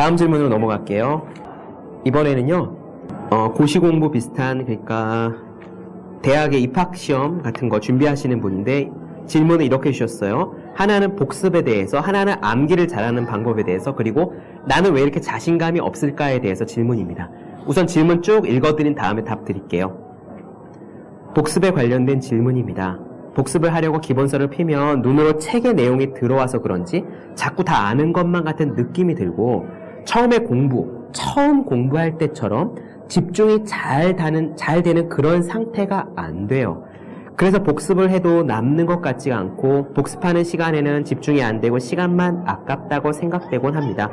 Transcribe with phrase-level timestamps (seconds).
[0.00, 1.26] 다음 질문으로 넘어갈게요.
[2.06, 2.76] 이번에는요,
[3.28, 5.34] 어, 고시공부 비슷한, 그러니까,
[6.22, 8.90] 대학의 입학시험 같은 거 준비하시는 분인데,
[9.26, 10.54] 질문을 이렇게 주셨어요.
[10.74, 14.32] 하나는 복습에 대해서, 하나는 암기를 잘하는 방법에 대해서, 그리고
[14.66, 17.28] 나는 왜 이렇게 자신감이 없을까에 대해서 질문입니다.
[17.66, 19.98] 우선 질문 쭉 읽어드린 다음에 답 드릴게요.
[21.34, 23.00] 복습에 관련된 질문입니다.
[23.34, 27.04] 복습을 하려고 기본서를 피면 눈으로 책의 내용이 들어와서 그런지
[27.34, 29.66] 자꾸 다 아는 것만 같은 느낌이 들고
[30.04, 32.74] 처음에 공부, 처음 공부할 때처럼
[33.08, 36.84] 집중이 잘 다는, 잘 되는 그런 상태가 안 돼요.
[37.36, 43.74] 그래서 복습을 해도 남는 것 같지가 않고 복습하는 시간에는 집중이 안 되고 시간만 아깝다고 생각되곤
[43.74, 44.10] 합니다.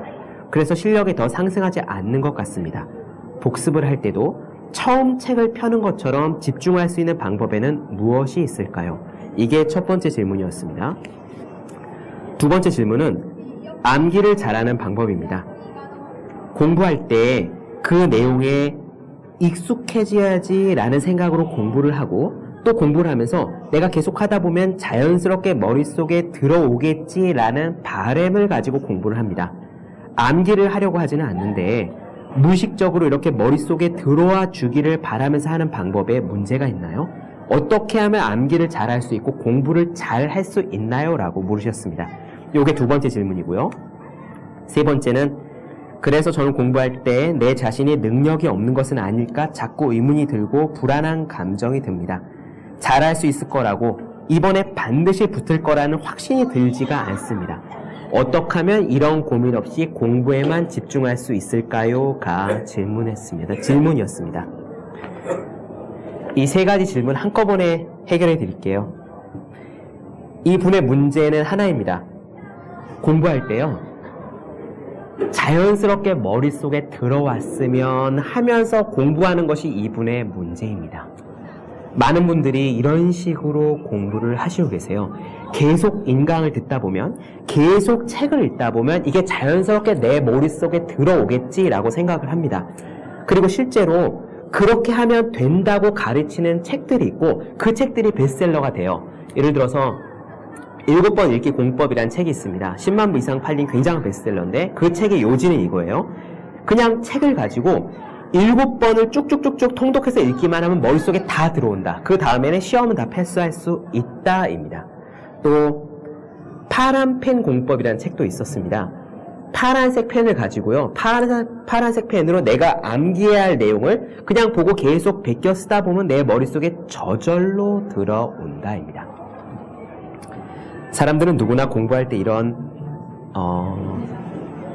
[0.50, 2.88] 그래서 실력이 더 상승하지 않는 것 같습니다.
[3.41, 4.41] 복습을 할 때도
[4.72, 9.05] 처음 책을 펴는 것처럼 집중할 수 있는 방법에는 무엇이 있을까요?
[9.35, 10.96] 이게 첫 번째 질문이었습니다.
[12.38, 13.24] 두 번째 질문은
[13.84, 15.46] 암기를 잘하는 방법입니다.
[16.58, 17.52] 공부할 때
[17.84, 18.76] 그 내용에
[19.40, 22.34] 익숙해져야지 라는 생각으로 공부를 하고
[22.66, 29.54] 또 공부를 하면서 내가 계속 하다 보면 자연스럽게 머릿속에 들어오겠지 라는 바램을 가지고 공부를 합니다.
[30.18, 31.91] 암기를 하려고 하지는 않는데
[32.36, 37.08] 무의식적으로 이렇게 머릿속에 들어와 주기를 바라면서 하는 방법에 문제가 있나요?
[37.49, 41.16] 어떻게 하면 암기를 잘 할 수 있고 공부를 잘 할 수 있나요?
[41.16, 42.10] 라고 물으셨습니다.
[42.54, 43.70] 요게 두 번째 질문이고요.
[44.66, 45.46] 세 번째는
[46.01, 51.81] 그래서 저는 공부할 때 내 자신이 능력이 없는 것은 아닐까 자꾸 의문이 들고 불안한 감정이
[51.81, 52.21] 듭니다.
[52.79, 57.62] 잘할 수 있을 거라고 이번에 반드시 붙을 거라는 확신이 들지가 않습니다.
[58.12, 63.62] 어떻게 하면 이런 고민 없이 공부에만 집중할 수 있을까요?가 질문했습니다.
[63.62, 64.47] 질문이었습니다.
[66.35, 68.94] 이 세 가지 질문 한꺼번에 해결해 드릴게요.
[70.44, 72.03] 이 분의 문제는 하나입니다.
[73.01, 73.79] 공부할 때요.
[75.31, 81.08] 자연스럽게 머릿속에 들어왔으면 하면서 공부하는 것이 이분의 문제입니다.
[81.94, 85.14] 많은 분들이 이런 식으로 공부를 하시고 계세요.
[85.53, 92.68] 계속 인강을 듣다 보면, 계속 책을 읽다 보면 이게 자연스럽게 내 머릿속에 들어오겠지라고 생각을 합니다.
[93.25, 99.08] 그리고 실제로 그렇게 하면 된다고 가르치는 책들이 있고 그 책들이 베스트셀러가 돼요.
[99.36, 99.96] 예를 들어서
[100.88, 102.75] 일곱 번 읽기 공법이라는 책이 있습니다.
[102.78, 106.09] 10만 부 이상 팔린 굉장한 베스트셀러인데 그 책의 요지는 이거예요.
[106.66, 107.92] 그냥 책을 가지고
[108.31, 112.02] 일곱 번을 쭉쭉쭉쭉 통독해서 읽기만 하면 머릿속에 다 들어온다.
[112.03, 114.86] 그 다음에는 시험은 다 패스할 수 있다입니다.
[115.44, 115.90] 또
[116.70, 118.92] 파란 펜 공법이라는 책도 있었습니다.
[119.54, 120.94] 파란색 펜을 가지고요.
[120.94, 126.75] 파란, 파란색 펜으로 내가 암기해야 할 내용을 그냥 보고 계속 베껴 쓰다 보면 내 머릿속에
[126.88, 129.17] 저절로 들어온다입니다.
[130.92, 132.56] 사람들은 누구나 공부할 때 이런
[133.36, 133.78] 어,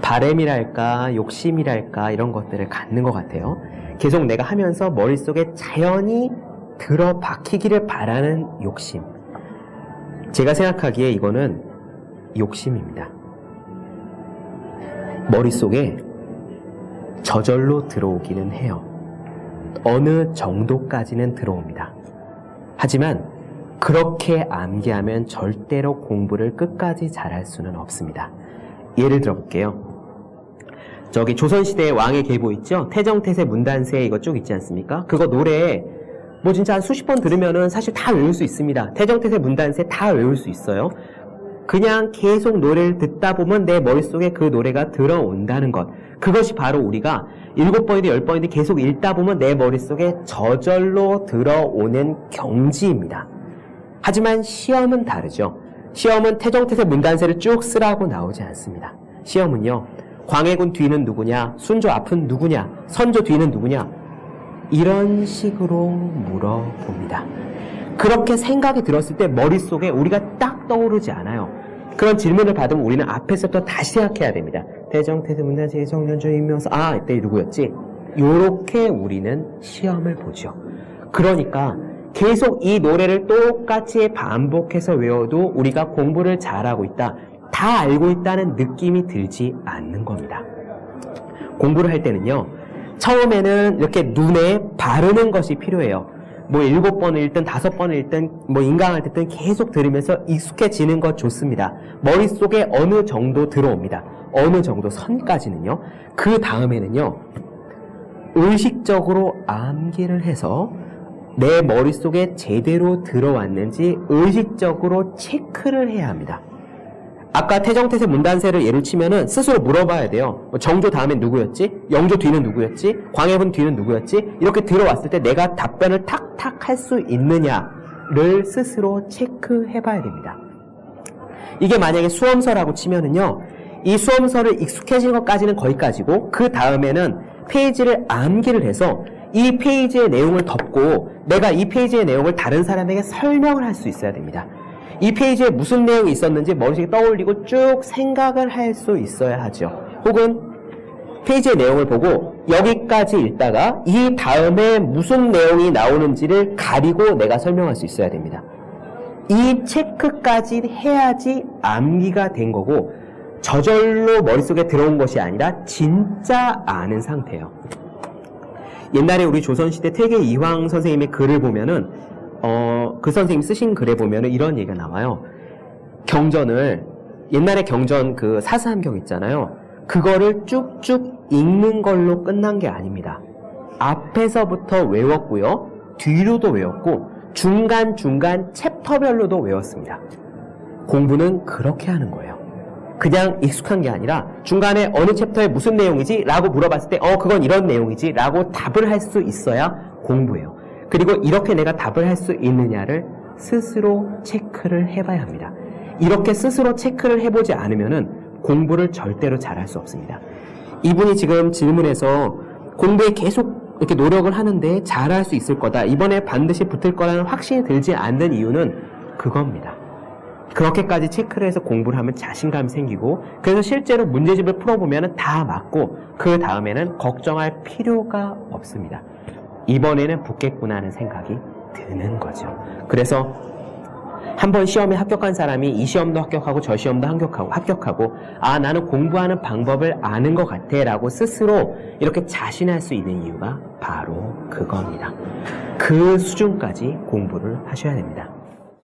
[0.03, 3.61] 바램이랄까 욕심이랄까 이런 것들을 갖는 것 같아요.
[3.99, 6.31] 계속 내가 하면서 머릿속에 자연히
[6.78, 9.03] 들어 박히기를 바라는 욕심.
[10.33, 11.62] 제가 생각하기에 이거는
[12.37, 13.09] 욕심입니다.
[15.31, 15.99] 머릿속에
[17.23, 18.84] 저절로 들어오기는 해요.
[19.84, 21.94] 어느 정도까지는 들어옵니다.
[22.77, 23.31] 하지만
[23.82, 28.31] 그렇게 암기하면 절대로 공부를 끝까지 잘할 수는 없습니다.
[28.97, 29.75] 예를 들어 볼게요.
[31.10, 32.88] 저기 조선시대의 왕의 계보 있죠?
[32.93, 35.04] 태정태세 문단세 이거 쭉 있지 않습니까?
[35.06, 35.84] 그거 노래
[36.44, 38.94] 뭐 진짜 한 수십 번 들으면은 사실 다 외울 수 있습니다.
[38.94, 40.91] 태정태세 문단세 다 외울 수 있어요.
[41.66, 45.88] 그냥 계속 노래를 듣다 보면 내 머릿속에 그 노래가 들어온다는 것.
[46.20, 47.26] 그것이 바로 우리가
[47.56, 53.31] 일곱 번이든 열 번이든 계속 읽다 보면 내 머릿속에 저절로 들어오는 경지입니다.
[54.03, 55.57] 하지만 시험은 다르죠.
[55.93, 58.95] 시험은 태정태세 문단세를 쭉 쓰라고 나오지 않습니다.
[59.25, 59.87] 시험은요,
[60.27, 63.89] 광해군 뒤는 누구냐, 순조 앞은 누구냐, 선조 뒤는 누구냐,
[64.71, 67.25] 이런 식으로 물어봅니다.
[67.97, 71.49] 그렇게 생각이 들었을 때 머릿속에 우리가 딱 떠오르지 않아요.
[71.97, 74.65] 그런 질문을 받으면 우리는 앞에서부터 다시 생각해야 됩니다.
[74.91, 77.71] 대정, 태세, 문단 세, 정년조, 임명서, 아, 이때 누구였지?
[78.19, 80.55] 요렇게 우리는 시험을 보죠.
[81.12, 81.76] 그러니까
[82.12, 87.17] 계속 이 노래를 똑같이 반복해서 외워도 우리가 공부를 잘하고 있다.
[87.53, 90.43] 다 알고 있다는 느낌이 들지 않는 겁니다.
[91.59, 92.47] 공부를 할 때는요,
[92.99, 96.11] 처음에는 이렇게 눈에 바르는 것이 필요해요.
[96.49, 101.75] 뭐 일곱 번을 읽든 다섯 번을 읽든 뭐 인강을 듣든 계속 들으면서 익숙해지는 것 좋습니다.
[102.03, 104.05] 머릿속에 어느 정도 들어옵니다.
[104.32, 105.81] 어느 정도 선까지는요.
[106.17, 107.17] 그 다음에는요.
[108.35, 110.73] 의식적으로 암기를 해서
[111.37, 116.40] 내 머릿속에 제대로 들어왔는지 의식적으로 체크를 해야 합니다.
[117.34, 120.49] 아까 태정태세 문단세를 예로 치면은 스스로 물어봐야 돼요.
[120.50, 121.73] 뭐 정조 다음엔 누구였지?
[121.90, 122.94] 영조 뒤는 누구였지?
[123.14, 124.37] 광해군 뒤는 누구였지?
[124.40, 130.37] 이렇게 들어왔을 때 내가 답변을 탁탁 할 수 있느냐를 스스로 체크해 봐야 됩니다.
[131.61, 133.40] 이게 만약에 수험서라고 치면은요.
[133.85, 137.19] 이 수험서를 익숙해진 것까지는 거기까지고 그 다음에는
[137.49, 143.75] 페이지를 암기를 해서 이 페이지의 내용을 덮고 내가 이 페이지의 내용을 다른 사람에게 설명을 할
[143.75, 144.46] 수 있어야 됩니다.
[145.00, 149.73] 이 페이지에 무슨 내용이 있었는지 머릿속에 떠올리고 쭉 생각을 할 수 있어야 하죠.
[150.06, 150.40] 혹은
[151.25, 158.11] 페이지의 내용을 보고 여기까지 읽다가 이 다음에 무슨 내용이 나오는지를 가리고 내가 설명할 수 있어야
[158.11, 158.43] 됩니다.
[159.28, 162.93] 이 체크까지 해야지 암기가 된 거고
[163.40, 167.50] 저절로 머릿속에 들어온 것이 아니라 진짜 아는 상태예요.
[168.94, 171.91] 옛날에 우리 조선시대 퇴계 이황 선생님의 글을 보면은
[172.43, 175.25] 어, 그 선생님 쓰신 글에 보면은 이런 얘기가 나와요.
[176.06, 176.85] 경전을
[177.33, 179.56] 옛날에 경전 그 사사함경 있잖아요.
[179.87, 183.21] 그거를 쭉쭉 읽는 걸로 끝난 게 아닙니다.
[183.79, 185.71] 앞에서부터 외웠고요.
[185.99, 189.99] 뒤로도 외웠고 중간중간 챕터별로도 외웠습니다.
[190.87, 192.31] 공부는 그렇게 하는 거예요.
[193.02, 196.22] 그냥 익숙한 게 아니라 중간에 어느 챕터에 무슨 내용이지?
[196.22, 198.12] 라고 물어봤을 때, 어, 그건 이런 내용이지?
[198.12, 200.54] 라고 답을 할 수 있어야 공부예요.
[200.88, 203.04] 그리고 이렇게 내가 답을 할 수 있느냐를
[203.37, 205.52] 스스로 체크를 해봐야 합니다.
[205.99, 208.08] 이렇게 스스로 체크를 해보지 않으면은
[208.40, 210.20] 공부를 절대로 잘할 수 없습니다.
[210.84, 212.38] 이분이 지금 질문에서
[212.76, 215.82] 공부에 계속 이렇게 노력을 하는데 잘할 수 있을 거다.
[215.87, 218.76] 이번에 반드시 붙을 거라는 확신이 들지 않는 이유는
[219.19, 219.81] 그겁니다.
[220.54, 226.99] 그렇게까지 체크를 해서 공부를 하면 자신감이 생기고 그래서 실제로 문제집을 풀어보면 다 맞고 그 다음에는
[226.99, 229.02] 걱정할 필요가 없습니다.
[229.66, 231.38] 이번에는 붙겠구나 하는 생각이
[231.72, 232.54] 드는 거죠.
[232.88, 233.34] 그래서
[234.37, 239.99] 한번 시험에 합격한 사람이 이 시험도 합격하고 저 시험도 합격하고 합격하고 아 나는 공부하는 방법을
[240.02, 245.12] 아는 것 같아라고 스스로 이렇게 자신할 수 있는 이유가 바로 그겁니다.
[245.78, 248.28] 그 수준까지 공부를 하셔야 됩니다.